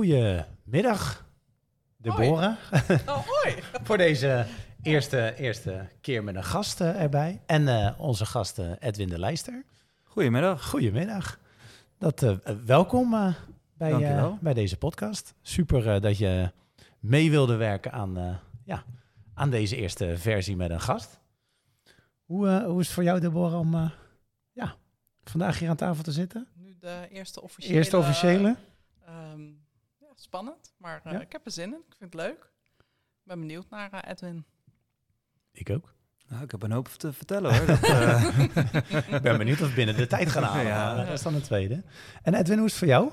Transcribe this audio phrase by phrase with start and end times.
[0.00, 1.26] Goedemiddag,
[1.96, 2.56] Deborah.
[3.06, 3.54] Oh, hoi.
[3.86, 4.46] Voor deze
[4.82, 7.40] eerste, eerste keer met een gast eh, erbij.
[7.46, 9.64] En eh, onze gast eh, Edwin de Lijster.
[10.02, 10.64] Goedemiddag.
[10.68, 11.38] Goedemiddag.
[11.98, 13.34] Dat, welkom eh,
[13.74, 15.34] bij, eh, bij deze podcast.
[15.42, 16.52] Super eh, dat je
[16.98, 18.84] mee wilde werken aan, eh, ja,
[19.34, 21.20] aan deze eerste versie met een gast.
[22.24, 23.90] Hoe, hoe is het voor jou, Deborah, om eh,
[24.52, 24.74] ja,
[25.24, 26.46] vandaag hier aan tafel te zitten?
[26.54, 27.74] Nu de eerste officiële.
[27.74, 28.56] Eerste officiële?
[29.06, 29.59] ehm, ja,
[30.22, 31.20] spannend, maar eh, Ja.
[31.20, 31.78] ik heb er zin in.
[31.88, 32.50] Ik vind het leuk.
[32.78, 34.44] Ik ben benieuwd naar eh, Edwin.
[35.52, 35.94] Ik ook.
[36.28, 37.66] Nou, ik heb een hoop te vertellen hoor.
[37.66, 38.38] Dat, eh,
[39.14, 40.64] Ik ben benieuwd of we binnen de tijd gaan halen.
[40.66, 40.94] Ja.
[40.94, 41.82] Dat is dan een tweede.
[42.22, 43.10] En Edwin, hoe is het voor jou?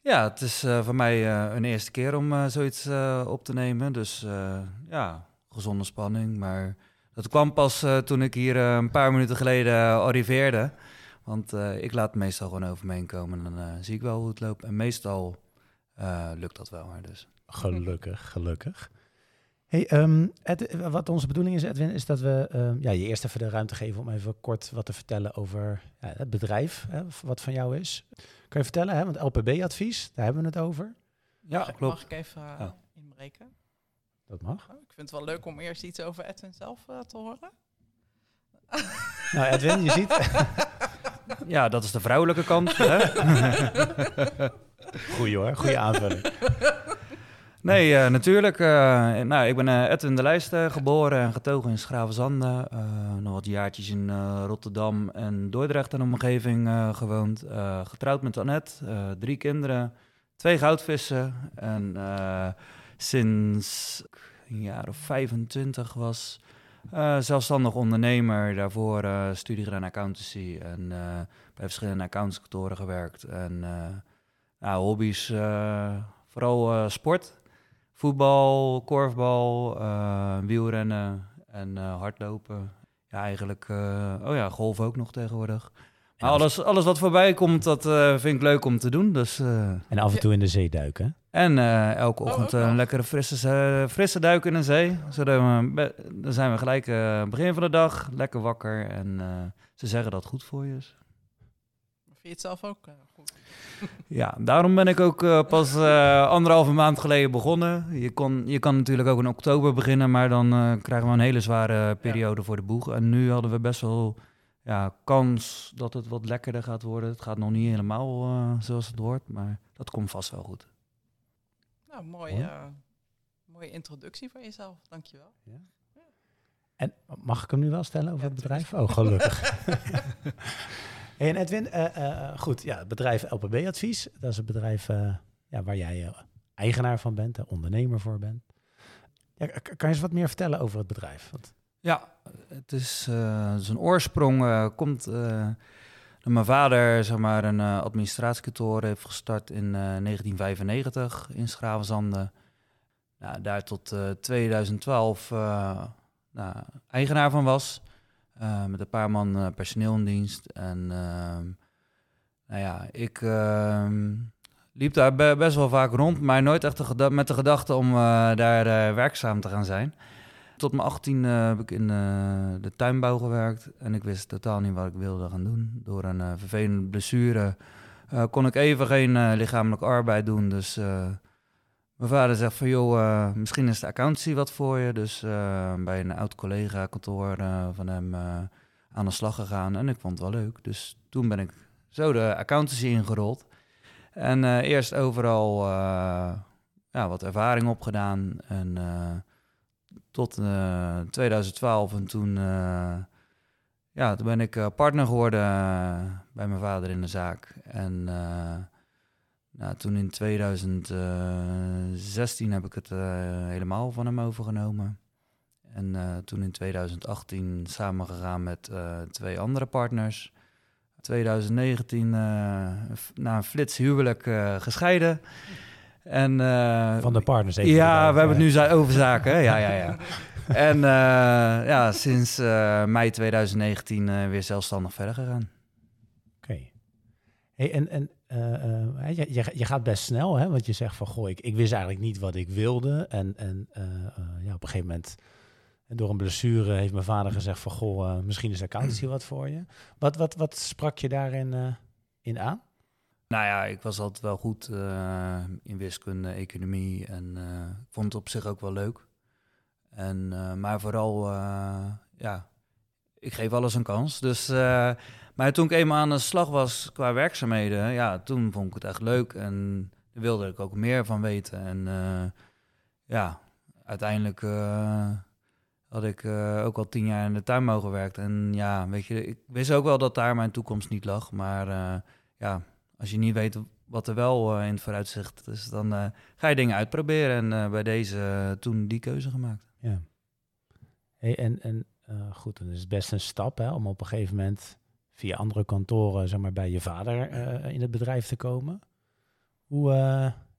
[0.00, 2.86] ja, het is eh, voor mij eh, een eerste keer om zoiets
[3.26, 3.92] op te nemen.
[3.92, 6.36] Dus eh, ja, gezonde spanning.
[6.36, 6.76] Maar
[7.14, 10.72] dat kwam pas eh, toen ik hier een paar minuten geleden arriveerde.
[11.24, 13.46] Want eh, ik laat het meestal gewoon over me heen komen.
[13.46, 14.62] En dan zie ik wel hoe het loopt.
[14.64, 15.36] En meestal
[15.94, 16.86] eh, lukt dat wel.
[16.86, 17.28] Maar dus.
[17.46, 18.90] Gelukkig, gelukkig.
[19.66, 23.24] Hey, ehm, Ed- wat onze bedoeling is, Edwin, is dat we ehm, ja, je eerst
[23.24, 27.02] even de ruimte geven om even kort wat te vertellen over ja, het bedrijf, hè,
[27.22, 28.06] wat van jou is.
[28.48, 30.94] Kan je vertellen, hè, want LPB-advies, daar hebben we het over.
[31.40, 31.94] Ja, mag, ik- klopt.
[31.94, 32.74] Mag ik even eh, Ja.
[32.94, 33.52] inbreken?
[34.26, 34.68] Dat mag.
[34.70, 37.50] Oh, ik vind het wel leuk om eerst iets over Edwin zelf eh, te horen.
[39.32, 40.18] Nou, Edwin, je ziet.
[41.46, 42.76] Ja, dat is de vrouwelijke kant.
[42.76, 42.98] hè?
[45.16, 46.20] Goeie hoor, goede aanvulling.
[47.62, 48.58] Nee, eh, natuurlijk.
[48.58, 52.68] eh, nou, ik ben eh, Edwin de Lijster, geboren en getogen in Schravenzande.
[53.20, 54.10] Nog wat jaartjes in
[54.46, 57.44] Rotterdam en Dordrecht en omgeving gewoond.
[57.84, 58.70] Getrouwd met Annette,
[59.18, 59.92] drie kinderen,
[60.36, 61.34] twee goudvissen.
[61.54, 61.96] En
[62.96, 64.02] sinds
[64.48, 66.40] een jaar of 25 was
[67.18, 68.54] zelfstandig ondernemer.
[68.54, 70.88] Daarvoor studie gedaan accountancy en
[71.54, 73.22] bij verschillende accountskantoren gewerkt.
[73.22, 73.64] En
[74.62, 75.96] nou, hobby's, eh,
[76.28, 77.40] vooral eh, sport.
[77.92, 82.72] Voetbal, korfbal, eh, wielrennen en eh, hardlopen.
[83.08, 85.72] Ja, eigenlijk, eh, oh ja, golf ook nog tegenwoordig.
[86.18, 89.12] Maar af- alles, alles wat voorbij komt, dat eh, vind ik leuk om te doen.
[89.12, 91.16] Dus, eh, En af en toe in de zee duiken.
[91.30, 94.98] en eh, elke Oh, ochtend een lekkere frisse, frisse duik in de zee.
[95.08, 98.86] Zodat we, dan zijn we gelijk eh, begin van de dag lekker wakker.
[98.88, 99.26] En eh,
[99.74, 100.96] ze zeggen dat het goed voor je is.
[102.04, 102.78] Vind je het zelf ook?
[104.06, 107.86] Ja, daarom ben ik ook eh, pas eh, anderhalve maand geleden begonnen.
[108.00, 111.20] Je, kon, je kan natuurlijk ook in oktober beginnen, maar dan eh, krijgen we een
[111.20, 112.92] hele zware periode voor de boeg.
[112.92, 114.16] En nu hadden we best wel
[114.64, 117.10] ja, kans dat het wat lekkerder gaat worden.
[117.10, 120.68] Het gaat nog niet helemaal eh, zoals het hoort, maar dat komt vast wel goed.
[121.90, 122.44] Nou, mooi, Mooi.
[122.44, 122.62] eh,
[123.44, 124.76] mooie introductie van jezelf.
[124.88, 125.32] Dankjewel.
[126.76, 126.92] En
[127.22, 128.74] mag ik hem nu wel stellen over Ja, het bedrijf?
[128.74, 129.40] Oh, gelukkig.
[131.18, 131.96] hey, en Edwin, eh,
[132.30, 135.14] eh, goed, ja, het bedrijf LPB Advies, dat is een bedrijf eh,
[135.46, 136.18] ja, waar jij eh,
[136.54, 138.42] eigenaar van bent, eh, ondernemer voor bent.
[139.34, 141.28] Ja, kan je eens wat meer vertellen over het bedrijf?
[141.30, 142.08] Want, Ja,
[142.48, 145.48] het is eh, zijn oorsprong eh, komt eh,
[146.22, 152.30] mijn vader zeg maar een eh, administratiekantoor heeft gestart in eh, 1995 in Schravenzande.
[153.18, 155.84] Nou, daar tot eh, 2012 eh,
[156.30, 156.56] nou,
[156.90, 157.82] eigenaar van was.
[158.32, 160.46] Eh, met een paar man eh, personeel in dienst.
[160.46, 161.44] En ehm,
[162.46, 164.14] nou ja, ik ehm,
[164.72, 168.34] liep daar be- best wel vaak rond, maar nooit echt met de gedachte om eh,
[168.34, 169.94] daar werkzaam te gaan zijn.
[170.56, 171.86] Tot mijn 18 heb ik in
[172.60, 175.80] de tuinbouw gewerkt en ik wist totaal niet wat ik wilde gaan doen.
[175.84, 177.56] Door een vervelende blessure
[178.30, 180.48] kon ik even geen lichamelijke arbeid doen.
[180.48, 180.80] Dus
[182.02, 184.92] mijn vader zegt van joh, eh, misschien is de accountancy wat voor je.
[184.92, 188.14] Dus eh, bij een oud collega kantoor eh, van hem
[188.92, 190.58] aan de slag gegaan en ik vond het wel leuk.
[190.62, 191.52] Dus toen ben ik
[191.88, 193.46] zo de accountancy ingerold.
[194.12, 195.64] En eerst overal
[196.90, 198.78] ja, wat ervaring opgedaan en...
[200.10, 202.34] tot eh, 2012 en toen,
[203.92, 205.40] ja, toen ben ik partner geworden
[206.32, 207.54] bij mijn vader in de zaak.
[207.64, 208.08] En
[209.52, 212.98] nou, toen in 2016 heb ik het eh,
[213.46, 214.98] helemaal van hem overgenomen.
[215.74, 220.32] En eh, toen in 2018 samengegaan met eh, twee andere partners.
[221.00, 225.20] 2019 eh, f- na een flits huwelijk eh, gescheiden.
[226.02, 227.72] En, eh, van de partners even.
[227.72, 229.42] ja, we hebben het eh, nu over zaken.
[229.42, 229.96] Ja, ja, ja.
[230.68, 235.48] en eh, ja, sinds eh, mei 2019 eh, weer zelfstandig verder gegaan.
[236.36, 236.58] Oké.
[237.54, 240.48] Hey, en en eh, eh, hè, je, je, je gaat best snel, hè?
[240.48, 243.06] Want je zegt van, goh, ik, ik wist eigenlijk niet wat ik wilde.
[243.08, 245.14] En, en eh, eh, ja, op een gegeven moment,
[245.86, 249.24] en door een blessure, heeft mijn vader gezegd van, goh, eh, misschien is accountancy wat
[249.24, 249.64] voor je.
[249.98, 251.74] Wat, wat, wat sprak je daarin eh,
[252.20, 252.62] in aan?
[253.28, 258.06] Nou ja, ik was altijd wel goed uh, in wiskunde, economie en uh, ik vond
[258.06, 259.06] het op zich ook wel leuk.
[259.90, 261.30] En, uh, maar vooral,
[262.16, 262.48] ja,
[263.18, 264.20] ik geef alles een kans.
[264.20, 264.50] Dus,
[265.34, 268.84] maar toen ik eenmaal aan de slag was qua werkzaamheden, ja, toen vond ik het
[268.84, 271.58] echt leuk en wilde ik ook meer van weten.
[271.66, 272.32] En
[273.04, 273.40] ja,
[273.84, 274.40] uiteindelijk
[275.88, 276.24] had ik
[276.64, 278.18] ook al tien jaar in de tuinbouw gewerkt.
[278.18, 281.66] En ja, weet je, ik wist ook wel dat daar mijn toekomst niet lag, maar
[282.36, 282.62] ja
[282.96, 286.76] als je niet weet wat er wel in het vooruitzicht is, dan ga je dingen
[286.76, 287.52] uitproberen.
[287.52, 289.72] En bij deze toen die keuze gemaakt.
[289.78, 290.00] Ja.
[291.16, 291.86] Hey, en en
[292.32, 294.78] goed, dan is het best een stap hè, om op een gegeven moment
[295.12, 297.30] via andere kantoren zeg maar, bij je vader
[297.70, 298.80] in het bedrijf te komen.
[299.64, 299.92] Hoe,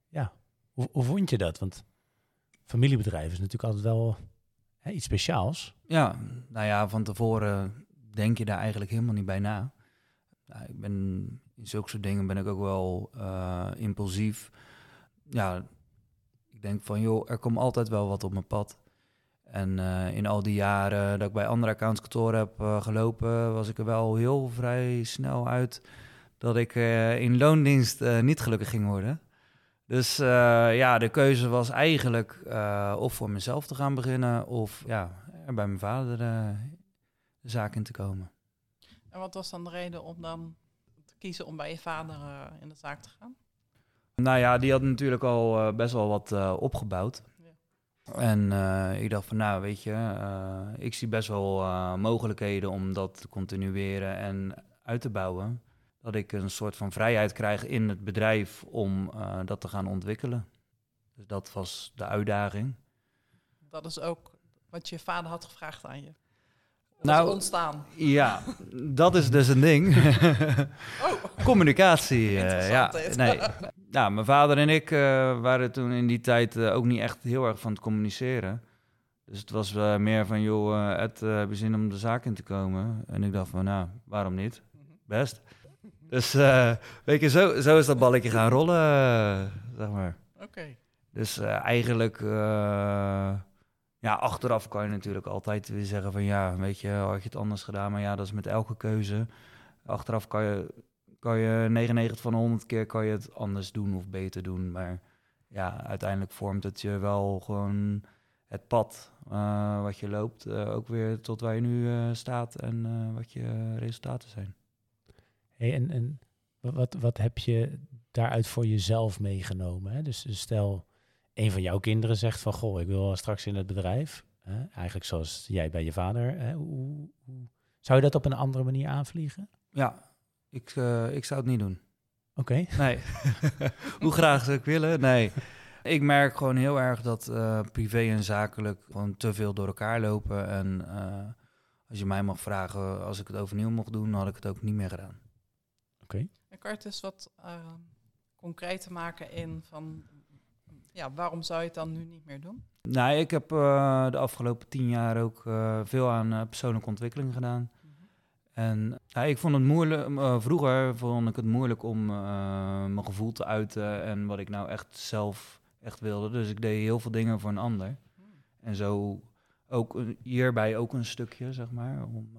[0.09, 0.33] ja,
[0.71, 1.59] hoe, hoe vond je dat?
[1.59, 1.85] Want
[2.65, 4.17] familiebedrijf is natuurlijk altijd wel
[4.79, 5.75] hè, iets speciaals.
[5.87, 6.15] Ja,
[6.47, 9.73] nou ja, van tevoren denk je daar eigenlijk helemaal niet bij na.
[10.45, 10.91] Nou, ik ben
[11.55, 14.51] in zulke soort dingen ben ik ook wel uh, impulsief.
[15.29, 15.65] Ja,
[16.51, 18.77] ik denk van joh, er komt altijd wel wat op mijn pad.
[19.53, 23.67] En uh, in al die jaren dat ik bij andere accountskantoren heb uh, gelopen, was
[23.67, 25.81] ik er wel heel vrij snel uit
[26.37, 26.75] dat ik
[27.19, 29.21] in loondienst niet gelukkig ging worden.
[29.85, 32.39] Dus ja, de keuze was eigenlijk
[32.97, 36.17] of voor mezelf te gaan beginnen of ja, er bij mijn vader
[37.39, 38.31] de zaak in te komen.
[39.09, 40.55] En wat was dan de reden om dan
[41.17, 42.15] kiezen om bij je vader
[42.61, 43.35] in de zaak te gaan?
[44.15, 47.21] Nou ja, die had natuurlijk al best wel wat opgebouwd.
[48.03, 48.51] En
[49.01, 50.15] ik dacht van, nou weet je,
[50.77, 51.57] ik zie best wel
[51.97, 55.61] mogelijkheden om dat te continueren en uit te bouwen.
[56.01, 59.11] Dat ik een soort van vrijheid krijg in het bedrijf om
[59.45, 60.47] dat te gaan ontwikkelen.
[61.15, 62.75] Dus dat was de uitdaging.
[63.69, 64.31] Dat is ook
[64.69, 66.13] wat je vader had gevraagd aan je
[67.03, 67.85] nou, ontstaan.
[67.95, 68.41] Ja,
[68.73, 69.95] dat is dus een ding.
[71.05, 71.43] oh.
[71.43, 72.31] Communicatie.
[72.31, 73.39] Ja, nee.
[73.93, 74.99] Ja, mijn vader en ik uh,
[75.39, 78.63] waren toen in die tijd uh, ook niet echt heel erg van het communiceren.
[79.25, 82.43] Dus het was meer van, joh, Ed, heb je zin om de zaak in te
[82.43, 83.03] komen?
[83.07, 84.61] En ik dacht van, nou, waarom niet?
[85.05, 85.41] Best.
[86.09, 86.33] Dus,
[87.03, 90.15] weet je, zo, zo is dat balletje gaan rollen, zeg maar.
[90.41, 90.75] Oké.
[91.11, 92.19] Dus eigenlijk
[93.99, 97.35] ja, achteraf kan je natuurlijk altijd weer zeggen van ja, weet je, had je het
[97.35, 97.91] anders gedaan.
[97.91, 99.27] Maar ja, dat is met elke keuze.
[99.85, 100.73] Achteraf kan je,
[101.23, 104.71] kan je 99 van 100 keer kan je het anders doen of beter doen.
[104.71, 105.01] Maar
[105.47, 108.03] ja, uiteindelijk vormt het je wel gewoon
[108.47, 110.47] het pad uh, wat je loopt.
[110.47, 114.55] Uh, ook weer tot waar je nu uh, staat en wat je resultaten zijn.
[115.55, 116.19] Hey, en, en
[116.59, 117.79] wat, wat heb je
[118.11, 119.91] daaruit voor jezelf meegenomen?
[119.91, 120.01] Hè?
[120.01, 120.85] Dus, dus stel
[121.33, 124.25] een van jouw kinderen zegt van, goh, ik wil straks in het bedrijf.
[124.41, 124.65] Hè?
[124.65, 126.39] Eigenlijk zoals jij bij je vader.
[126.39, 126.53] Hè?
[126.53, 127.47] Hoe, hoe,
[127.79, 129.49] zou je dat op een andere manier aanvliegen?
[129.69, 130.12] Ja,
[130.53, 131.79] ik, uh, ik zou het niet doen.
[132.35, 132.65] Oké.
[132.77, 132.99] Nee.
[133.99, 134.99] hoe graag zou ik willen?
[134.99, 135.31] Nee.
[135.83, 139.99] Ik merk gewoon heel erg dat uh, privé en zakelijk gewoon te veel door elkaar
[139.99, 140.47] lopen.
[140.47, 141.29] En uh,
[141.89, 144.61] als je mij mag vragen, als ik het overnieuw mocht doen, had ik het ook
[144.61, 145.19] niet meer gedaan.
[145.99, 146.15] Oké.
[146.15, 146.29] Okay.
[146.49, 147.31] En kan je dus wat
[148.35, 150.03] concreet te maken in van
[150.93, 152.63] ja, waarom zou je het dan nu niet meer doen?
[152.81, 157.33] Nou, ik heb uh, de afgelopen tien jaar ook uh, veel aan uh, persoonlijke ontwikkeling
[157.33, 157.71] gedaan.
[157.81, 158.07] Mm -hmm.
[158.53, 160.09] En ja, ik vond het moeilijk,
[160.41, 162.05] vroeger vond ik het moeilijk om
[162.93, 166.29] mijn gevoel te uiten en wat ik nou echt zelf echt wilde.
[166.29, 167.97] Dus ik deed heel veel dingen voor een ander.
[168.61, 169.21] En zo
[169.67, 172.03] ook hierbij ook een stukje, zeg maar.
[172.03, 172.29] Om,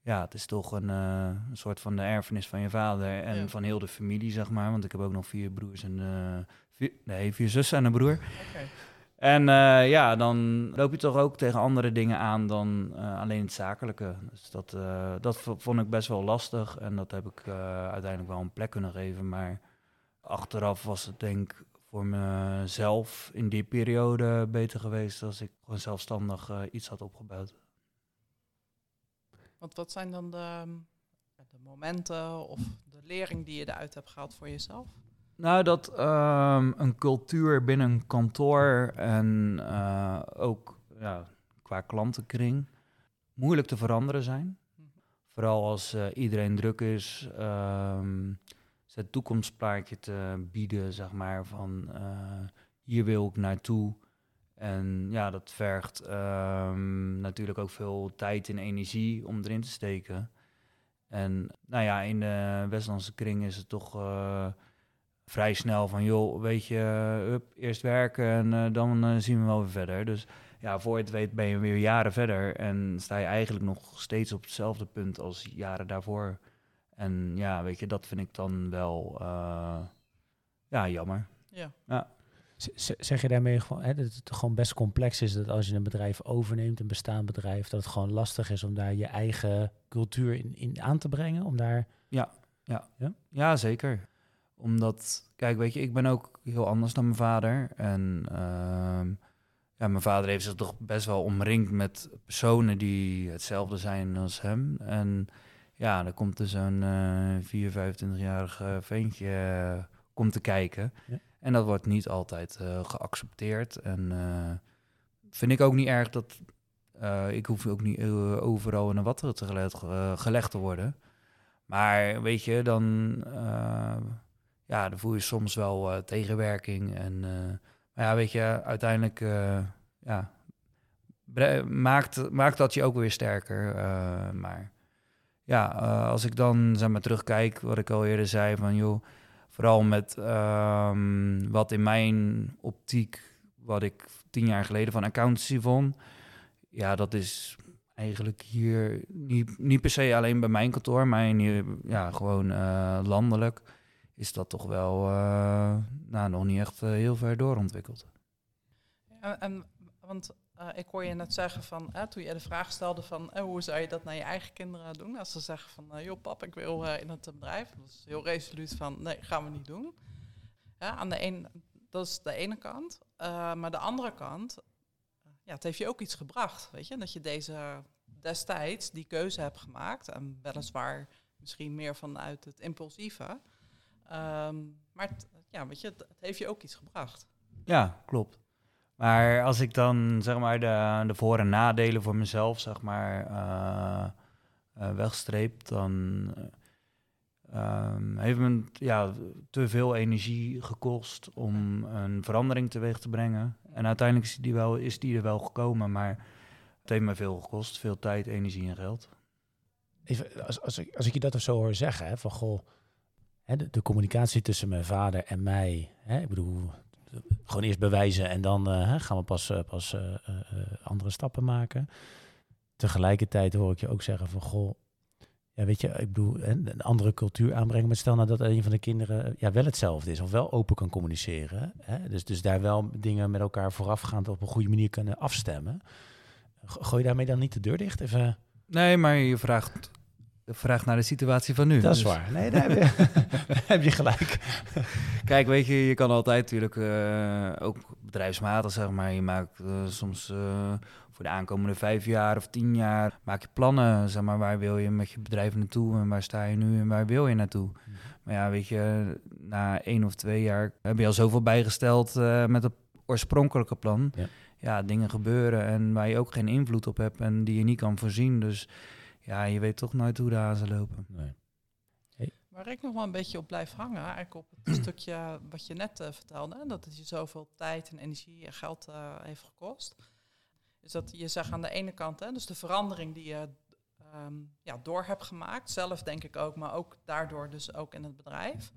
[0.00, 3.48] ja, het is toch een, een soort van de erfenis van je vader en ja.
[3.48, 4.70] van heel de familie, zeg maar.
[4.70, 8.12] Want ik heb ook nog vier broers en Vier, nee, vier zussen en een broer.
[8.12, 8.66] Okay.
[9.14, 13.40] En uh, ja, dan loop je toch ook tegen andere dingen aan dan uh, alleen
[13.40, 14.16] het zakelijke.
[14.30, 18.40] Dus dat, uh, dat vond ik best wel lastig en dat heb ik uiteindelijk wel
[18.40, 19.28] een plek kunnen geven.
[19.28, 19.60] Maar
[20.20, 25.80] achteraf was het denk ik voor mezelf in die periode beter geweest als ik gewoon
[25.80, 27.54] zelfstandig iets had opgebouwd.
[29.58, 30.64] Want wat zijn dan de,
[31.50, 32.58] de momenten of
[32.90, 34.86] de lering die je eruit hebt gehaald voor jezelf?
[35.36, 41.26] Nou, dat um, een cultuur binnen een kantoor en uh, ook ja,
[41.62, 42.68] qua klantenkring
[43.32, 44.58] moeilijk te veranderen zijn.
[45.30, 48.38] Vooral als uh, iedereen druk is, um,
[48.94, 52.00] het toekomstplaatje te bieden, zeg maar, van uh,
[52.82, 53.94] hier wil ik naartoe.
[54.54, 60.30] En ja, dat vergt um, natuurlijk ook veel tijd en energie om erin te steken.
[61.08, 63.94] En nou ja, in de Westlandse kring is het toch
[65.26, 66.78] vrij snel van, joh, weet je,
[67.30, 70.04] up, eerst werken en uh, dan uh, zien we wel weer verder.
[70.04, 70.26] Dus
[70.58, 74.00] ja, voor je het weet ben je weer jaren verder en sta je eigenlijk nog
[74.00, 76.38] steeds op hetzelfde punt als jaren daarvoor.
[76.96, 79.80] En ja, weet je, dat vind ik dan wel eh,
[80.68, 81.26] ja, jammer.
[81.86, 82.08] Ja.
[82.56, 85.74] Z- Zeg je daarmee gewoon hè, dat het gewoon best complex is dat als je
[85.74, 89.72] een bedrijf overneemt, een bestaand bedrijf, dat het gewoon lastig is om daar je eigen
[89.88, 91.42] cultuur in, in aan te brengen?
[91.44, 91.86] Om daar.
[93.28, 94.08] Ja, zeker.
[94.64, 97.70] Omdat, kijk, weet je, ik ben ook heel anders dan mijn vader.
[97.76, 99.08] En ehm,
[99.76, 104.40] ja, mijn vader heeft zich toch best wel omringd met personen die hetzelfde zijn als
[104.40, 104.76] hem.
[104.78, 105.28] En
[105.74, 110.92] ja, dan komt er zo'n eh 4, 25-jarige ventje eh, komt te kijken.
[111.06, 111.18] Ja.
[111.40, 113.76] En dat wordt niet altijd eh, geaccepteerd.
[113.76, 114.50] En eh,
[115.30, 116.40] vind ik ook niet erg dat...
[117.30, 118.02] ik hoef ook niet
[118.40, 119.82] overal in een te gelegd,
[120.20, 120.96] gelegd te worden.
[121.66, 123.14] Maar weet je, dan,
[124.66, 126.94] ja, dan voel je soms wel eh, tegenwerking.
[126.94, 129.58] En, eh, maar ja, weet je, uiteindelijk eh,
[129.98, 130.30] ja,
[131.68, 133.74] maakt, maakt dat je ook weer sterker.
[134.34, 134.72] maar
[135.44, 135.66] ja,
[136.10, 139.04] als ik dan zeg maar, terugkijk, wat ik al eerder zei, van joh,
[139.48, 145.96] vooral met ehm, wat in mijn optiek, wat ik tien jaar geleden van accountancy vond,
[146.70, 147.56] ja, dat is
[147.94, 152.46] eigenlijk hier niet, niet per se alleen bij mijn kantoor, maar hier, ja, gewoon
[153.06, 153.60] landelijk
[154.14, 158.06] is dat toch wel eh, nou, nog niet echt eh, heel ver doorontwikkeld.
[159.20, 159.66] En, en,
[160.00, 163.62] want eh, ik hoor je net zeggen van, toen je de vraag stelde van, hoe
[163.62, 165.18] zou je dat naar je eigen kinderen doen?
[165.18, 167.70] Als ze zeggen van, joh pap, ik wil in het bedrijf.
[167.76, 169.94] Dat is heel resoluut van, nee, gaan we niet doen.
[170.78, 171.48] Ja, aan de een,
[171.90, 172.98] dat is de ene kant.
[173.56, 174.58] Maar de andere kant,
[175.42, 176.96] ja, het heeft je ook iets gebracht, weet je?
[176.98, 180.08] Dat je deze destijds die keuze hebt gemaakt.
[180.08, 183.40] En weliswaar misschien meer vanuit het impulsieve.
[184.08, 184.56] Ehm,
[184.92, 187.28] maar het, ja, weet je, het, het heeft je ook iets gebracht.
[187.64, 188.38] Ja, klopt.
[188.94, 193.26] Maar als ik dan zeg maar de, de voor- en nadelen voor mezelf zeg maar
[193.26, 194.10] eh,
[194.72, 196.44] eh, wegstreep, dan eh,
[197.52, 199.12] ehm, heeft me ja,
[199.50, 203.56] te veel energie gekost om een verandering teweeg te brengen.
[203.72, 206.26] En uiteindelijk is die, wel, is die er wel gekomen, maar
[206.80, 207.78] het heeft me veel gekost.
[207.78, 209.08] Veel tijd, energie en geld.
[210.04, 212.66] Even, als, als, ik, als ik je dat of zo hoor zeggen, hè, van goh,
[213.44, 216.70] de, communicatie tussen mijn vader en mij, hè, ik bedoel,
[217.44, 220.14] gewoon eerst bewijzen en dan eh, gaan we pas, eh, pas eh,
[220.82, 221.88] andere stappen maken.
[222.76, 224.74] Tegelijkertijd hoor ik je ook zeggen van goh,
[225.52, 227.86] ja, weet je, ik bedoel, een andere cultuur aanbrengen.
[227.86, 230.74] Maar stel nou dat een van de kinderen ja, wel hetzelfde is of wel open
[230.76, 231.72] kan communiceren.
[231.80, 235.80] Hè, dus, dus daar wel dingen met elkaar voorafgaand op een goede manier kunnen afstemmen.
[236.64, 238.00] Go- Gooi je daarmee dan niet de deur dicht?
[238.00, 238.38] Even...
[238.66, 239.90] Nee, maar je vraagt,
[240.44, 241.80] je vraagt naar de situatie van nu.
[241.80, 242.28] Dat is Dus- waar.
[242.32, 243.06] Nee, daar heb je,
[243.48, 244.38] daar heb je gelijk.
[245.24, 249.12] Kijk, weet je, je kan altijd natuurlijk eh, ook bedrijfsmatig, zeg maar.
[249.12, 250.72] Je maakt eh, soms eh,
[251.10, 254.38] voor de aankomende vijf jaar of tien jaar, maak je plannen, zeg maar.
[254.38, 257.28] Waar wil je met je bedrijf naartoe en waar sta je nu en waar wil
[257.28, 257.68] je naartoe?
[258.22, 259.04] Maar ja, weet je,
[259.40, 262.14] na één of twee jaar heb je al zoveel bijgesteld
[262.46, 262.72] met het
[263.06, 264.12] oorspronkelijke plan.
[264.14, 264.26] Ja.
[264.58, 264.82] Ja.
[264.82, 267.98] dingen gebeuren en waar je ook geen invloed op hebt en die je niet kan
[267.98, 268.40] voorzien.
[268.40, 268.68] Dus
[269.24, 271.06] ja, je weet toch nooit hoe de hazen lopen.
[271.08, 271.34] Nee.
[272.54, 275.74] Waar ik nog wel een beetje op blijf hangen, eigenlijk op het stukje wat je
[275.74, 279.42] net eh, vertelde, hè, dat het je zoveel tijd en energie en geld eh, heeft
[279.42, 279.96] gekost.
[280.80, 283.48] Is dat je zegt aan de ene kant, hè, dus de verandering die je
[283.98, 288.04] ehm, ja, door hebt gemaakt, zelf denk ik ook, maar ook daardoor dus ook in
[288.04, 288.72] het bedrijf.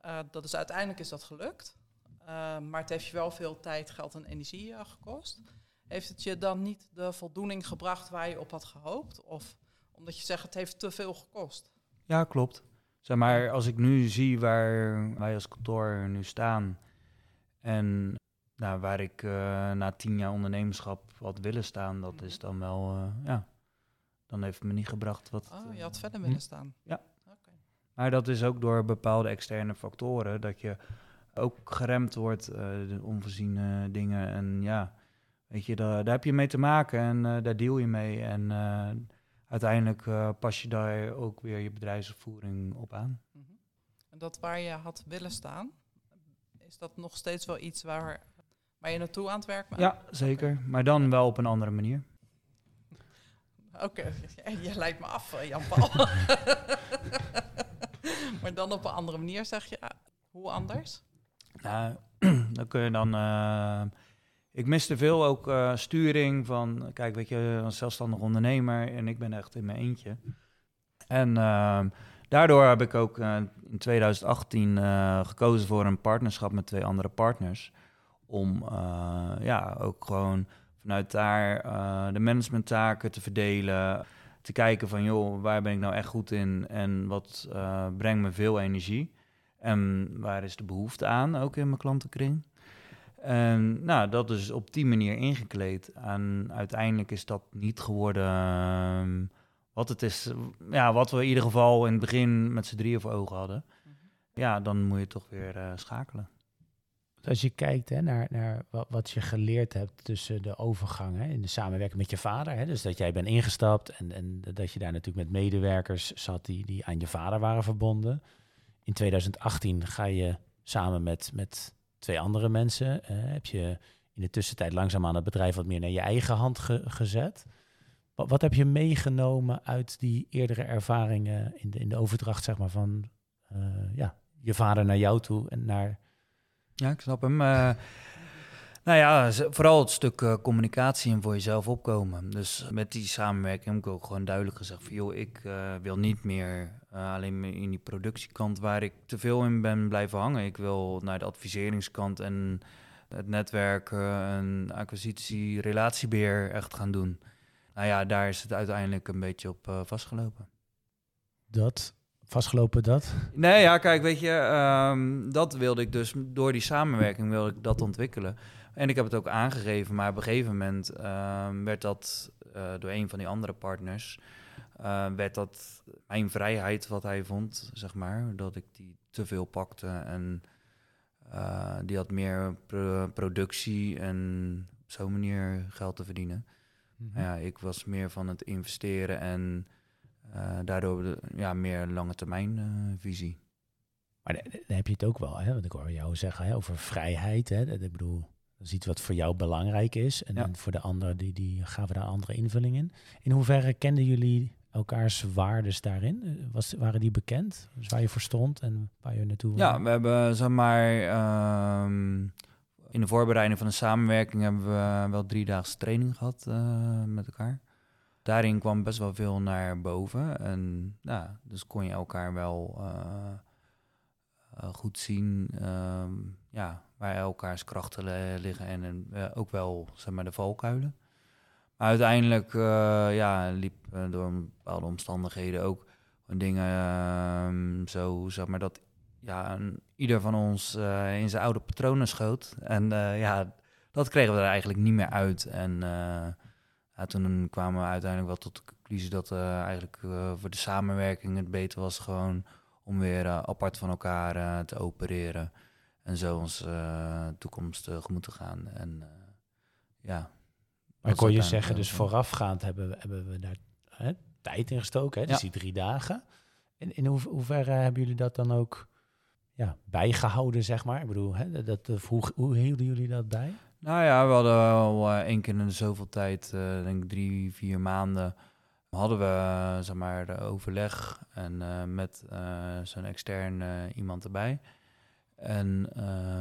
[0.00, 1.78] Eh, dat is uiteindelijk is dat gelukt.
[2.18, 5.40] Eh, maar het heeft je wel veel tijd, geld en energie gekost.
[5.86, 9.22] Heeft het je dan niet de voldoening gebracht waar je op had gehoopt?
[9.24, 9.56] Of
[10.00, 11.70] omdat je zegt het heeft te veel gekost?
[12.04, 12.62] Ja, klopt.
[13.00, 16.78] Zeg maar, als ik nu zie waar wij als kantoor nu staan
[17.60, 18.14] en
[18.56, 19.30] nou, waar ik eh,
[19.72, 23.46] na tien jaar ondernemerschap had willen staan, dat is dan wel, eh, ja,
[24.26, 25.50] dan heeft het me niet gebracht wat.
[25.52, 26.74] Oh, je had eh, verder willen staan.
[26.82, 27.00] Ja.
[27.26, 27.50] Oké.
[27.94, 30.76] Maar dat is ook door bepaalde externe factoren, dat je
[31.34, 34.28] ook geremd wordt, de onvoorziene dingen.
[34.28, 34.94] En ja,
[35.46, 38.22] weet je, daar, daar heb je mee te maken en daar deal je mee.
[38.22, 38.50] En
[39.50, 43.20] uiteindelijk eh, pas je daar ook weer je bedrijfsvoering op aan.
[43.32, 43.44] Mhm.
[44.08, 45.70] En dat waar je had willen staan,
[46.58, 48.20] is dat nog steeds wel iets waar,
[48.78, 49.80] waar je naartoe aan het werk bent?
[49.80, 50.60] Ja, zeker.
[50.66, 52.02] Maar dan wel op een andere manier.
[53.82, 54.12] Oké,
[54.62, 55.88] je leidt me af, eh, Jan-Paul.
[58.42, 59.78] maar dan op een andere manier zeg je,
[60.30, 61.02] hoe anders?
[61.62, 61.96] Nou,
[62.52, 63.14] dan kun je dan.
[63.14, 63.82] eh,
[64.60, 66.90] ik miste veel ook eh, sturing van.
[66.92, 70.16] Kijk, weet je, als zelfstandig ondernemer en ik ben echt in mijn eentje.
[71.06, 71.88] En ehm,
[72.28, 73.36] daardoor heb ik ook eh,
[73.70, 77.72] in 2018 eh, gekozen voor een partnerschap met twee andere partners.
[78.26, 78.64] Om
[79.40, 80.46] ja, ook gewoon
[80.82, 81.62] vanuit daar
[82.12, 84.06] de managementtaken te verdelen.
[84.42, 87.48] Te kijken van, joh, waar ben ik nou echt goed in en wat
[87.96, 89.14] brengt me veel energie?
[89.58, 92.42] En waar is de behoefte aan, ook in mijn klantenkring?
[93.20, 95.92] En nou, dat is op die manier ingekleed.
[95.92, 99.24] En uiteindelijk is dat niet geworden ehm,
[99.72, 100.32] wat het is.
[100.70, 103.64] Ja, wat we in ieder geval in het begin met z'n drieën voor ogen hadden.
[103.84, 103.94] Mhm.
[104.34, 106.28] Ja, dan moet je toch weer uh, schakelen.
[107.24, 111.28] Als je kijkt hè, naar, naar wat, wat, je geleerd hebt tussen de overgang hè,
[111.28, 112.56] in de samenwerking met je vader.
[112.56, 116.44] Hè, dus dat jij bent ingestapt en, en dat je daar natuurlijk met medewerkers zat
[116.44, 118.22] die, die aan je vader waren verbonden.
[118.82, 123.78] In 2018 ga je samen met, met twee andere mensen, uh, heb je
[124.14, 127.46] in de tussentijd langzaamaan het bedrijf wat meer naar je eigen hand gezet.
[128.14, 132.58] Wat, wat, heb je meegenomen uit die eerdere ervaringen in de, in de overdracht zeg
[132.58, 133.04] maar, van
[133.52, 133.58] uh,
[133.94, 135.98] ja, je vader naar jou toe en naar
[136.74, 137.40] ja, ik snap hem.
[138.90, 142.30] Uh, nou ja, vooral het stuk uh, communicatie en voor jezelf opkomen.
[142.30, 144.92] Dus met die samenwerking heb ik ook gewoon duidelijk gezegd van...
[144.92, 149.60] joh, ik uh, wil niet meer alleen in die productiekant waar ik te veel in
[149.60, 150.44] ben blijven hangen.
[150.44, 152.60] Ik wil naar de adviseringskant en
[153.08, 157.20] het netwerk en acquisitie, relatiebeheer echt gaan doen.
[157.74, 160.48] Nou ja, daar is het uiteindelijk een beetje op vastgelopen.
[161.46, 161.94] Dat
[162.30, 163.14] vastgelopen dat?
[163.34, 164.30] Nee, ja, kijk, weet je,
[164.92, 168.36] um, dat wilde ik dus door die samenwerking wilde ik dat ontwikkelen.
[168.74, 172.72] En ik heb het ook aangegeven, maar op een gegeven moment um, werd dat uh,
[172.78, 174.18] door een van die andere partners,
[174.80, 179.44] uh, werd dat mijn vrijheid wat hij vond, zeg maar, dat ik die te veel
[179.44, 180.42] pakte en
[181.34, 186.46] uh, die had meer pro productie en op zo'n manier geld te verdienen.
[186.96, 187.22] Mm -hmm.
[187.22, 189.66] Ja, ik was meer van het investeren en
[190.64, 192.64] daardoor de, ja, meer lange termijn uh,
[192.98, 193.38] visie.
[194.22, 194.34] Maar
[194.66, 195.52] dan heb je het ook wel, hè?
[195.52, 197.48] want ik hoor jou zeggen hè, over vrijheid.
[197.48, 197.72] Hè?
[197.72, 198.20] Ik bedoel,
[198.56, 200.22] dat is iets wat voor jou belangrijk is.
[200.22, 200.42] En, ja.
[200.42, 202.92] en voor de anderen, die, die gaven daar andere invulling in.
[203.22, 206.22] In hoeverre kenden jullie elkaars waardes daarin?
[206.24, 207.68] Eh, was, waren die bekend?
[207.74, 211.02] Dus waar je voor stond en waar je naartoe Ja, we hebben, zeg maar,
[211.84, 212.32] um,
[212.90, 217.26] in de voorbereiding van de samenwerking hebben we wel drie dagen training gehad uh, met
[217.26, 217.60] elkaar
[218.22, 220.38] daarin kwam best wel veel naar boven.
[220.40, 223.32] En nou, dus kon je elkaar wel uh,
[224.62, 226.04] uh, goed zien uh,
[226.50, 228.04] ja, waar elkaars krachten
[228.40, 230.94] liggen en, uh, ook wel zeg maar, de valkuilen.
[231.76, 232.52] Maar uiteindelijk
[233.12, 233.74] ja, liep
[234.10, 235.86] door bepaalde omstandigheden ook
[236.26, 238.80] dingen ehm, zo, zeg maar, dat
[239.20, 239.58] ja,
[239.96, 240.74] ieder van ons
[241.14, 242.56] in zijn oude patronen schoot.
[242.60, 243.54] En ja,
[243.92, 245.44] dat kregen we er eigenlijk niet meer uit.
[245.44, 245.82] En
[247.00, 250.56] ja, toen kwamen we uiteindelijk wel tot de conclusie dat uh, eigenlijk uh, voor de
[250.56, 252.44] samenwerking het beter was gewoon
[252.82, 255.52] om weer uh, apart van elkaar te opereren.
[256.02, 258.68] En zo onze toekomst tegemoet te gaan.
[258.68, 259.02] En
[260.00, 260.30] ja.
[261.00, 263.56] Maar kon je zeggen, dus voorafgaand hebben we, hebben we daar
[263.90, 265.26] hè, tijd in gestoken, hè?
[265.26, 265.42] dus ja.
[265.42, 266.22] die drie dagen.
[266.76, 268.88] In, in hoe, hoeverre hebben jullie dat dan ook
[269.52, 271.00] ja, bijgehouden, zeg maar?
[271.00, 273.52] Ik bedoel, hè, dat, hoe, hoe hielden jullie dat bij?
[273.82, 277.54] Nou ja, we hadden wel uh, één keer in zoveel tijd, uh, denk ik drie,
[277.54, 278.34] vier maanden,
[278.90, 282.24] hadden we uh, zeg maar de overleg en met
[282.82, 283.62] zo'n extern
[283.94, 284.60] iemand erbij.
[285.36, 285.88] En,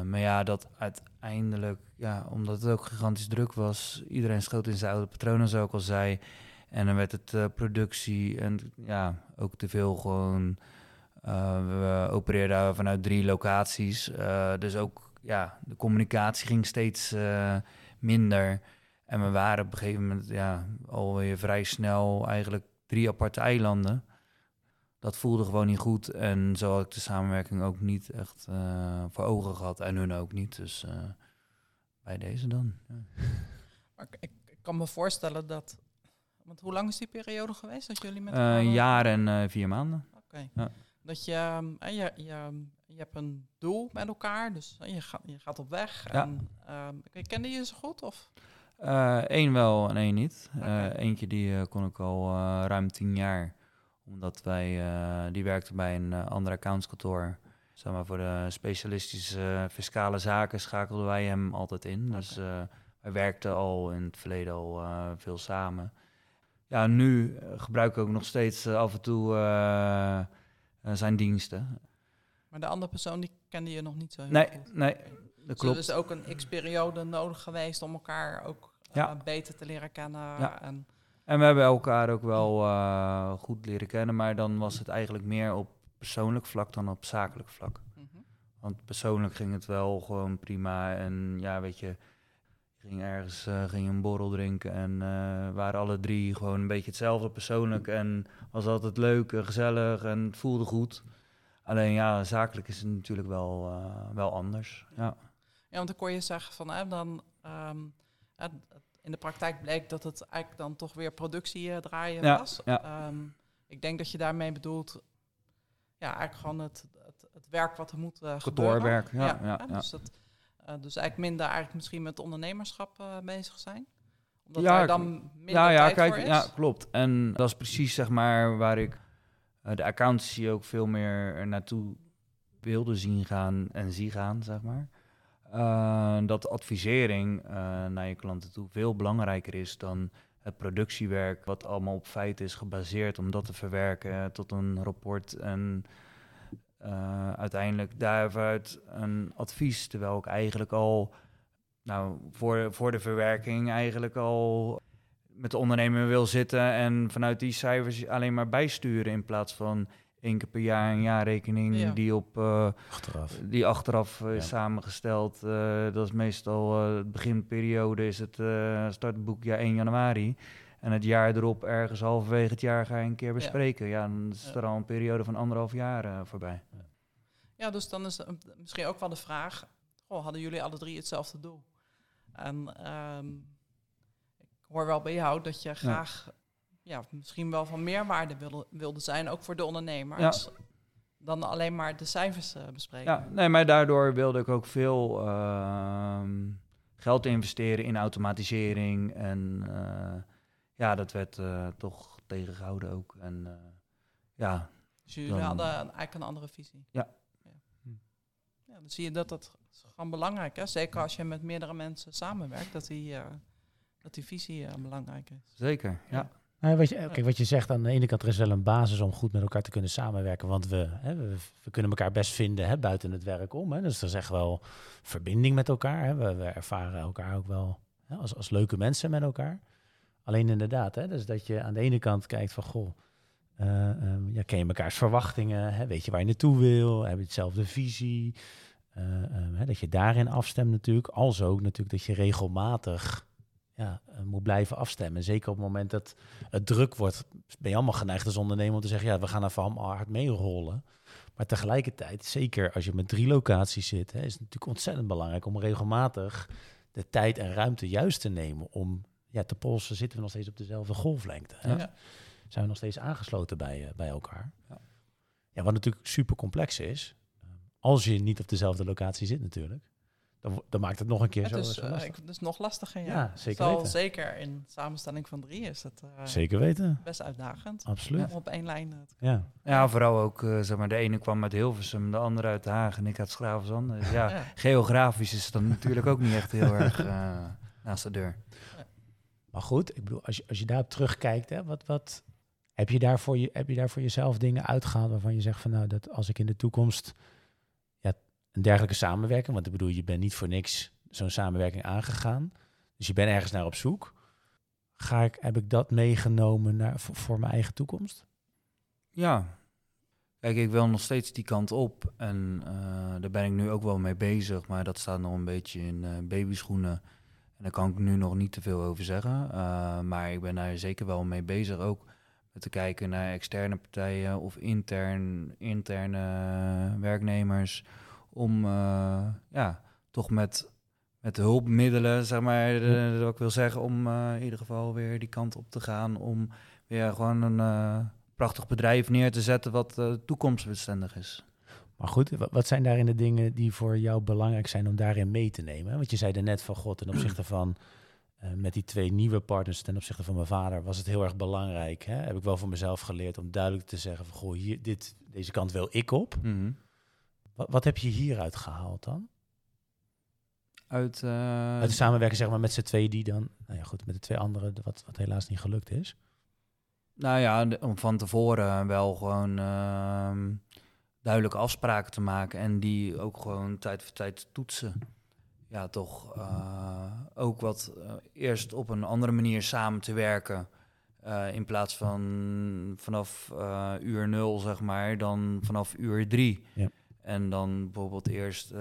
[0.10, 4.92] maar ja, dat uiteindelijk, ja, omdat het ook gigantisch druk was, iedereen schoot in zijn
[4.92, 6.20] oude patronen, zoals ik al zei.
[6.70, 10.58] En dan werd het productie en ja, ook te veel gewoon.
[11.68, 14.12] we opereerden vanuit drie locaties,
[14.60, 17.58] dus ook ja, de communicatie ging steeds uh,
[18.00, 18.62] minder.
[19.06, 24.04] En we waren op een gegeven moment ja, alweer vrij snel eigenlijk drie aparte eilanden.
[25.00, 26.08] Dat voelde gewoon niet goed.
[26.08, 29.80] En zo had ik de samenwerking ook niet echt uh, voor ogen gehad.
[29.80, 30.56] En hun ook niet.
[30.56, 31.04] Dus uh,
[32.04, 32.74] bij deze dan.
[32.88, 32.96] Ja.
[33.96, 35.78] Maar ik, ik, kan me voorstellen dat...
[36.44, 40.06] Want hoe lang is die periode geweest dat jullie met Een jaar en vier maanden.
[40.10, 40.24] Oké.
[40.24, 40.50] Okay.
[40.54, 40.72] Ja.
[41.02, 42.66] Dat je, je, je
[43.00, 46.08] je hebt een doel met elkaar, dus je, gaat, je gaat op weg.
[46.12, 46.24] Ja.
[46.24, 46.50] En,
[47.14, 48.02] uh, kende je ze goed?
[48.02, 48.30] Of?
[49.28, 50.50] Eén uh, wel en één niet.
[50.56, 50.90] Okay.
[50.90, 52.32] Uh, eentje die kon ik al
[52.66, 53.56] ruim tien jaar.
[54.06, 54.82] Omdat wij,
[55.32, 57.38] die werkte bij een ander accountskantoor.
[57.74, 62.06] Zeg maar voor de specialistische fiscale zaken schakelden wij hem altijd in.
[62.08, 62.20] Okay.
[62.20, 62.36] Dus
[63.02, 64.82] wij werkten al in het verleden al
[65.18, 65.94] veel samen.
[66.68, 69.34] Ja, nu gebruik ik ook nog steeds af en toe
[70.94, 71.80] zijn diensten.
[72.50, 74.74] Maar de andere persoon die kende je nog niet zo heel nee, goed.
[74.74, 74.96] Nee,
[75.36, 75.76] dat klopt.
[75.76, 79.14] Dus er is ook een x-periode nodig geweest om elkaar ook ja.
[79.14, 80.22] uh, beter te leren kennen.
[80.22, 80.62] Ja.
[80.62, 80.88] En,
[81.24, 85.24] en we hebben elkaar ook wel uh, goed leren kennen, maar dan was het eigenlijk
[85.24, 87.82] meer op persoonlijk vlak dan op zakelijk vlak.
[87.96, 88.26] Mm -hmm.
[88.60, 90.96] Want persoonlijk ging het wel gewoon prima.
[90.96, 91.96] En ja, weet je,
[92.80, 96.90] ging ergens uh, ging een borrel drinken en uh, waren alle drie gewoon een beetje
[96.90, 101.04] hetzelfde persoonlijk en was altijd leuk en gezellig en het voelde goed.
[101.70, 104.86] Alleen ja, zakelijk is het natuurlijk wel, uh, wel anders.
[104.96, 105.04] Ja.
[105.70, 107.24] ja, want dan kon je zeggen van hè, dan
[107.70, 107.94] um,
[109.02, 112.62] in de praktijk bleek dat het eigenlijk dan toch weer productie draaien ja, was.
[112.66, 113.08] Ja.
[113.08, 113.36] Um,
[113.68, 115.02] ik denk dat je daarmee bedoelt,
[115.98, 119.78] ja, eigenlijk gewoon het, het, het werk wat er moet uh, Kantoorwerk, ja, ja, ja,
[119.78, 120.12] Dus, dat,
[120.66, 123.88] dus eigenlijk minder eigenlijk misschien met ondernemerschap bezig zijn.
[124.48, 126.90] Omdat ja, daar dan minder ja, ja, kijk, ja, klopt.
[126.90, 128.98] En dat is precies zeg maar waar ik
[129.62, 131.96] de accountancy ook veel meer naartoe
[132.60, 134.88] wilde zien gaan en zie gaan, zeg maar.
[135.54, 137.52] Uh, dat advisering uh,
[137.86, 142.56] naar je klanten toe veel belangrijker is dan het productiewerk, wat allemaal op feiten is
[142.56, 145.86] gebaseerd, om dat te verwerken tot een rapport en
[147.36, 149.88] uiteindelijk daaruit een advies.
[149.88, 151.14] Terwijl ik eigenlijk al,
[151.84, 154.82] nou, voor, voor de verwerking eigenlijk al
[155.42, 159.88] met de ondernemer wil zitten en vanuit die cijfers alleen maar bijsturen in plaats van
[160.20, 161.92] één keer per jaar een jaarrekening Ja.
[161.92, 163.40] die op uh, Achteraf.
[163.44, 164.48] die achteraf uh, is Ja.
[164.58, 165.42] samengesteld.
[165.44, 170.36] Uh, dat is meestal uh, het beginperiode is het uh, startboekjaar 1 januari.
[170.80, 173.88] En het jaar erop, ergens halverwege het jaar, ga je een keer bespreken.
[173.88, 176.62] Ja, dan is er al een periode van anderhalf jaar uh, voorbij.
[177.56, 178.20] Ja, dus dan is
[178.58, 179.68] misschien ook wel de vraag:
[180.08, 181.64] goh, hadden jullie alle drie hetzelfde doel?
[182.34, 183.26] En ehm,
[184.70, 186.32] hoor wel bij jou dat je graag
[186.82, 187.04] ja.
[187.10, 190.50] misschien wel van meerwaarde wilde, wilde zijn, ook voor de ondernemers.
[191.18, 193.12] Dan alleen maar de cijfers uh, bespreken.
[193.12, 196.50] Ja, nee, maar daardoor wilde ik ook veel ehm,
[196.96, 199.14] geld investeren in automatisering.
[199.14, 200.16] En uh,
[200.76, 203.16] ja, dat werd uh, toch tegengehouden ook.
[203.20, 203.54] En uh,
[204.36, 204.70] ja.
[205.04, 206.86] Dus jullie dan, hadden eigenlijk een andere visie.
[206.92, 207.08] Ja.
[207.44, 207.52] ja.
[208.66, 210.72] ja dan zie je dat dat gewoon belangrijk is.
[210.72, 213.26] Zeker als je met meerdere mensen samenwerkt, dat die, uh,
[214.10, 215.54] dat die visie uh, belangrijk is.
[215.56, 216.30] Zeker, ja.
[216.60, 218.64] Nou, wat, je, kijk, wat je zegt, aan de ene kant er is wel een
[218.64, 220.48] basis om goed met elkaar te kunnen samenwerken.
[220.48, 223.72] Want we, hè, we, we, kunnen elkaar best vinden hè, buiten het werk om.
[223.72, 223.82] Hè.
[223.82, 224.62] Dus er is echt wel
[225.02, 226.06] verbinding met elkaar.
[226.06, 226.16] Hè.
[226.16, 229.60] We, we, ervaren elkaar ook wel hè, als, als leuke mensen met elkaar.
[230.24, 232.98] Alleen inderdaad, hè, dus dat je aan de ene kant kijkt van, goh,
[233.62, 235.74] uh, um, ja, ken je mekaars verwachtingen?
[235.74, 235.88] Hè?
[235.88, 237.04] Weet je waar je naartoe wil?
[237.04, 238.36] Heb je hetzelfde visie?
[238.98, 241.08] Uh, um, hè, dat je daarin afstemt natuurlijk.
[241.08, 243.28] Als ook natuurlijk dat je regelmatig
[243.80, 245.24] ja, uh, moet blijven afstemmen.
[245.24, 246.16] Zeker op het moment dat
[246.50, 247.26] het druk wordt,
[247.60, 250.08] ben je allemaal geneigd als ondernemer om te zeggen, ja, we gaan even allemaal hard
[250.08, 250.84] meerollen.
[251.36, 255.46] Maar tegelijkertijd, zeker als je met drie locaties zit, hè, is het natuurlijk ontzettend belangrijk
[255.46, 256.50] om regelmatig
[256.92, 260.48] de tijd en ruimte juist te nemen om ja, te polsen, zitten we nog steeds
[260.48, 261.56] op dezelfde golflengte.
[261.58, 261.76] Hè?
[261.76, 261.94] Ja.
[262.48, 264.52] Zijn we nog steeds aangesloten bij, uh, bij elkaar.
[264.70, 264.82] Ja.
[265.52, 269.84] ja, wat natuurlijk super complex is, uh, als je niet op dezelfde locatie zit natuurlijk,
[270.42, 273.02] dan, dan maakt het nog een keer het zo, uh, ik, het is nog lastiger,
[273.02, 273.14] ja.
[273.14, 273.88] Ja, zeker Zal, weten.
[273.88, 277.00] Zeker in samenstelling van drie is het uh, Zeker weten.
[277.04, 277.86] best uitdagend.
[277.86, 278.30] Absoluut.
[278.30, 279.44] Om op één lijn te Ja.
[279.64, 282.74] Ja, vooral ook, uh, zeg maar, de ene kwam uit Hilversum, de andere uit Den
[282.74, 283.92] Haag en ik uit Schravenzand.
[283.92, 284.44] Dus ja, ja.
[284.56, 287.46] geografisch is het dan natuurlijk ook niet echt heel erg uh,
[287.84, 288.36] naast de deur.
[289.52, 292.24] Maar goed, ik bedoel, als je, als je daarop terugkijkt, hè, wat, wat,
[292.74, 295.62] heb, je daar voor je, heb je daar voor jezelf dingen uitgehaald waarvan je zegt
[295.62, 297.14] van nou, dat als ik in de toekomst
[298.52, 302.52] een dergelijke samenwerking, want ik bedoel, je bent niet voor niks zo'n samenwerking aangegaan,
[302.98, 304.14] dus je bent ergens naar op zoek.
[304.96, 308.26] Ga ik, heb ik dat meegenomen naar, voor, mijn eigen toekomst?
[309.10, 309.58] Ja.
[310.40, 313.84] Kijk, ik wil nog steeds die kant op en uh, daar ben ik nu ook
[313.84, 317.02] wel mee bezig, maar dat staat nog een beetje in uh, babyschoenen.
[317.58, 319.50] En daar kan ik nu nog niet te veel over zeggen.
[319.54, 321.78] Uh, maar ik ben daar zeker wel mee bezig.
[321.78, 322.06] Ook
[322.52, 327.84] met te kijken naar externe partijen of intern, interne werknemers.
[328.40, 330.72] Om uh, ja, toch met,
[331.22, 332.80] met hulpmiddelen, zeg maar,
[333.20, 336.16] wat ik wil zeggen, om uh, in ieder geval weer die kant op te gaan.
[336.16, 336.50] Om
[336.88, 341.46] weer gewoon een uh, prachtig bedrijf neer te zetten wat toekomstbestendig is.
[342.00, 345.50] Maar goed, wat zijn daarin de dingen die voor jou belangrijk zijn om daarin mee
[345.50, 345.94] te nemen?
[345.94, 347.76] Want je zei er net van God ten opzichte van
[348.44, 351.36] uh, met die twee nieuwe partners ten opzichte van mijn vader was het heel erg
[351.36, 352.04] belangrijk.
[352.04, 352.16] Hè?
[352.16, 355.52] Heb ik wel voor mezelf geleerd om duidelijk te zeggen van goh, hier, dit, deze
[355.52, 356.36] kant wil ik op.
[356.42, 356.76] Mm -hmm.
[357.60, 359.28] Wat, wat, heb je hieruit gehaald dan?
[360.88, 364.06] Uit, uh, Uit de samenwerking zeg maar met z'n twee die dan, nou ja goed,
[364.06, 366.16] met de twee anderen wat, wat helaas niet gelukt is.
[367.14, 370.32] Nou ja, om van tevoren wel gewoon uh,
[371.22, 374.94] duidelijke afspraken te maken en die ook gewoon tijd voor tijd toetsen.
[375.68, 380.68] Ja, toch uh, ook wat uh, eerst op een andere manier samen te werken.
[381.26, 383.52] Uh, in plaats van vanaf
[384.02, 386.64] uur nul, zeg maar, dan vanaf uur drie.
[386.74, 386.90] Ja.
[387.30, 388.74] En dan bijvoorbeeld eerst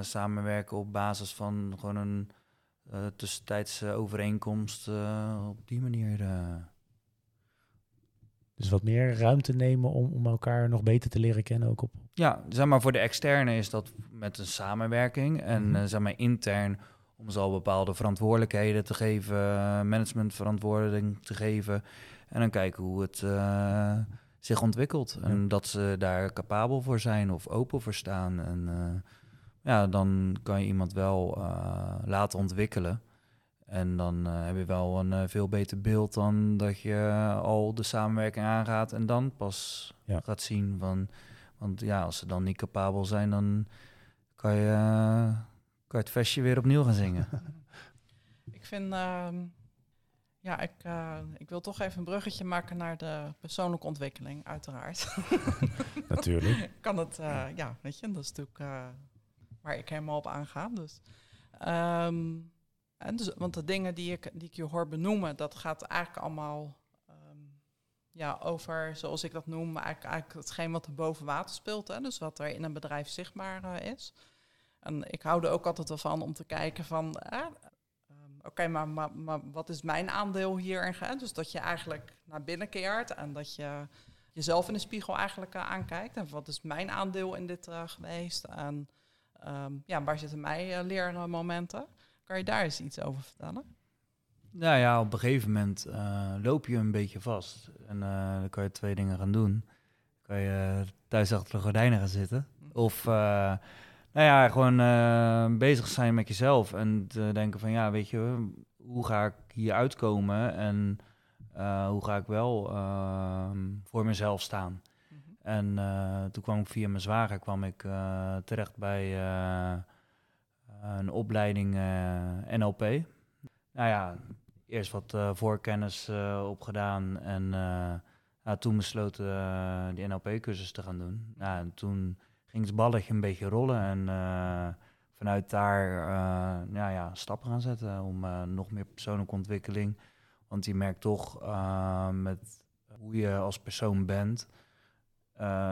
[0.00, 2.30] samenwerken op basis van gewoon een
[2.92, 4.88] uh, tussentijdse overeenkomst
[5.48, 6.18] op die manier.
[8.54, 11.92] Dus wat meer ruimte nemen om, om elkaar nog beter te leren kennen ook op.
[12.12, 15.42] Ja, zeg maar voor de externe is dat met een samenwerking.
[15.42, 16.78] En mm zeg maar intern
[17.16, 19.36] om ze al bepaalde verantwoordelijkheden te geven,
[19.88, 21.84] managementverantwoording te geven.
[22.28, 23.22] En dan kijken hoe het
[24.44, 25.18] zich ontwikkelt.
[25.22, 28.40] En dat ze daar capabel voor zijn of open voor staan.
[28.40, 29.00] En uh,
[29.60, 33.02] ja, dan kan je iemand wel uh, laten ontwikkelen.
[33.66, 38.44] En dan heb je wel een veel beter beeld dan dat je al de samenwerking
[38.44, 40.20] aangaat en dan pas ja.
[40.22, 41.08] gaat zien van.
[41.58, 43.66] Want ja, als ze dan niet capabel zijn, dan
[44.36, 44.74] kan je,
[45.86, 47.28] kan je het vestje weer opnieuw gaan zingen.
[48.58, 49.36] ik vind ehm,
[50.42, 55.16] ja, ik, uh, ik wil toch even een bruggetje maken naar de persoonlijke ontwikkeling, uiteraard.
[56.08, 56.70] Natuurlijk.
[56.80, 58.86] kan het, uh, ja, weet je, dat is natuurlijk uh,
[59.60, 60.68] waar ik helemaal op aanga.
[60.68, 61.00] Dus,
[61.68, 62.52] um,
[62.96, 66.24] en dus, want de dingen die ik, die ik je hoor benoemen, dat gaat eigenlijk
[66.24, 66.76] allemaal
[67.10, 67.60] um,
[68.10, 71.88] ja, over, zoals ik dat noem, eigenlijk, eigenlijk hetgeen wat er boven water speelt.
[71.88, 74.14] Hè, dus wat er in een bedrijf zichtbaar is.
[74.80, 77.16] En ik hou er ook altijd wel van om te kijken van,
[78.44, 80.96] oké, maar, maar, maar, wat is mijn aandeel hier?
[81.00, 83.86] En, dus dat je eigenlijk naar binnen keert en dat je
[84.32, 86.16] jezelf in de spiegel eigenlijk uh, aankijkt.
[86.16, 88.44] En wat is mijn aandeel in dit uh, geweest?
[88.44, 88.88] En
[89.46, 91.86] um, ja, waar zitten mijn uh, leermomenten?
[92.24, 93.76] Kan je daar eens iets over vertellen?
[94.50, 95.86] Nou ja, op een gegeven moment
[96.42, 97.70] loop je een beetje vast.
[97.86, 99.64] En dan kan je twee dingen gaan doen.
[100.22, 102.48] kan je thuis achter de gordijnen gaan zitten.
[102.58, 102.78] Hm.
[102.78, 103.04] Of
[104.12, 108.50] nou ja, gewoon uh, bezig zijn met jezelf en te denken van ja, weet je,
[108.76, 110.98] hoe ga ik hier uitkomen en
[111.56, 113.50] uh, hoe ga ik wel uh,
[113.84, 114.82] voor mezelf staan.
[115.08, 115.36] Mm -hmm.
[115.42, 117.86] En eh, toen kwam ik via mijn zwager kwam ik
[118.44, 119.18] terecht bij
[120.82, 121.74] een opleiding
[122.56, 122.80] NLP.
[123.72, 124.16] Nou ja,
[124.66, 126.10] eerst wat voorkennis
[126.44, 127.52] opgedaan en
[128.58, 131.34] toen besloten die NLP-cursus te gaan doen.
[131.36, 132.18] Nou, en toen
[132.52, 133.80] ging het balletje een beetje rollen.
[133.80, 134.68] En uh,
[135.18, 139.98] vanuit daar uh, ja, ja, stappen gaan zetten om uh, nog meer persoonlijke ontwikkeling.
[140.48, 141.40] Want je merkt toch
[142.12, 142.64] met
[142.98, 144.48] hoe je als persoon bent,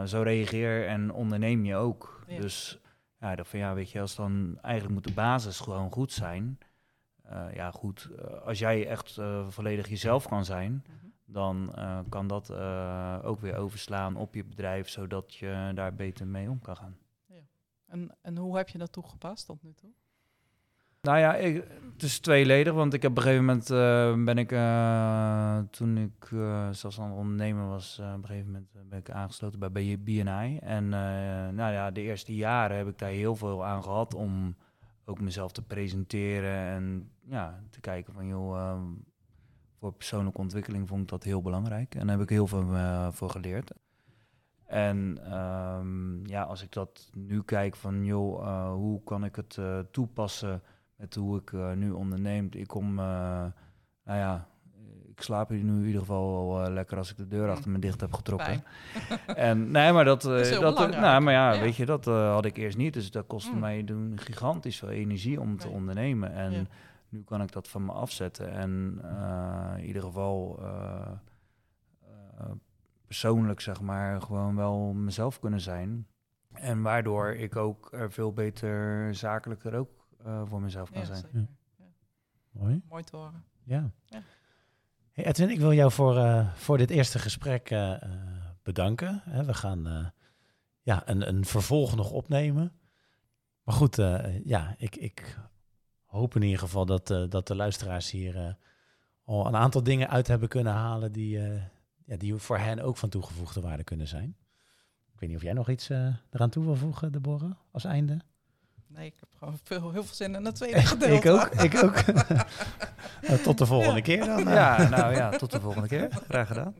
[0.05, 2.23] zo reageer en onderneem je ook.
[2.27, 2.79] Dus
[3.19, 6.57] ja, dat van ja, weet je, als dan eigenlijk moet de basis gewoon goed zijn.
[7.53, 8.09] ja, goed,
[8.45, 13.55] als jij echt volledig jezelf kan zijn, mhm dan uh, kan dat uh, ook weer
[13.55, 16.97] overslaan op je bedrijf, zodat je daar beter mee om kan gaan.
[17.25, 17.41] Ja.
[17.87, 19.89] En, en hoe heb je dat toegepast tot nu toe?
[21.01, 24.37] Nou ja, ik, het is tweeledig, want ik heb op een gegeven moment uh, ben
[24.37, 24.49] ik,
[25.71, 26.27] toen ik
[26.71, 30.57] zelfstandig ondernemer was, op een gegeven moment ben ik aangesloten bij BNI.
[30.57, 30.89] En
[31.55, 34.55] nou ja, de eerste jaren heb ik daar heel veel aan gehad om
[35.05, 38.81] ook mezelf te presenteren en ja, te kijken van joh,
[39.81, 41.95] voor persoonlijke ontwikkeling vond ik dat heel belangrijk.
[41.95, 43.71] En daar heb ik heel veel uh, voor geleerd.
[44.65, 49.57] En um, ja, als ik dat nu kijk van, joh, uh, hoe kan ik het
[49.59, 50.61] uh, toepassen
[50.95, 52.47] met hoe ik nu onderneem?
[52.51, 53.51] Ik kom, nou
[54.03, 54.47] ja,
[55.09, 57.79] ik slaap hier nu in ieder geval wel lekker als ik de deur achter me
[57.79, 58.63] dicht heb getrokken.
[59.35, 62.57] en nee, maar dat, dat, dat nou, maar ja, ja, weet je, dat had ik
[62.57, 62.93] eerst niet.
[62.93, 63.59] Dus dat kostte mm.
[63.59, 66.33] mij doen gigantisch veel energie om te ondernemen.
[66.33, 66.65] En ja
[67.11, 71.11] nu kan ik dat van me afzetten en uh, in ieder geval uh,
[72.03, 72.51] uh,
[73.05, 76.07] persoonlijk, zeg maar, gewoon wel mezelf kunnen zijn.
[76.51, 80.07] En waardoor ik ook er veel beter zakelijker ook
[80.45, 81.25] voor mezelf kan zijn.
[81.31, 81.45] Ja.
[81.77, 81.85] Ja.
[82.51, 82.81] Mooi.
[82.89, 83.43] Mooi te horen.
[83.63, 83.91] Ja.
[84.05, 84.21] ja.
[85.11, 87.75] Hey Edwin, ik wil jou voor, voor dit eerste gesprek
[88.63, 89.21] bedanken.
[89.45, 90.13] we gaan
[90.81, 92.71] ja, een, een vervolg nog opnemen.
[93.63, 93.95] Maar goed,
[94.43, 95.37] ja, ik, ik
[96.11, 98.53] hoop in ieder geval dat, uh, dat de luisteraars hier uh,
[99.23, 101.61] al een aantal dingen uit hebben kunnen halen die, uh,
[102.05, 104.35] ja, die voor hen ook van toegevoegde waarde kunnen zijn.
[105.13, 105.89] Ik weet niet of jij nog iets
[106.29, 108.19] eraan toe wil voegen, Deborah, als einde?
[108.87, 111.15] Nee, ik heb gewoon veel, heel veel zin in het tweede gedeelte.
[111.15, 111.97] ik ook, ik ook.
[113.43, 114.43] tot de volgende keer dan.
[114.43, 116.09] Ja, nou ja, tot de volgende keer.
[116.27, 116.75] Graag gedaan.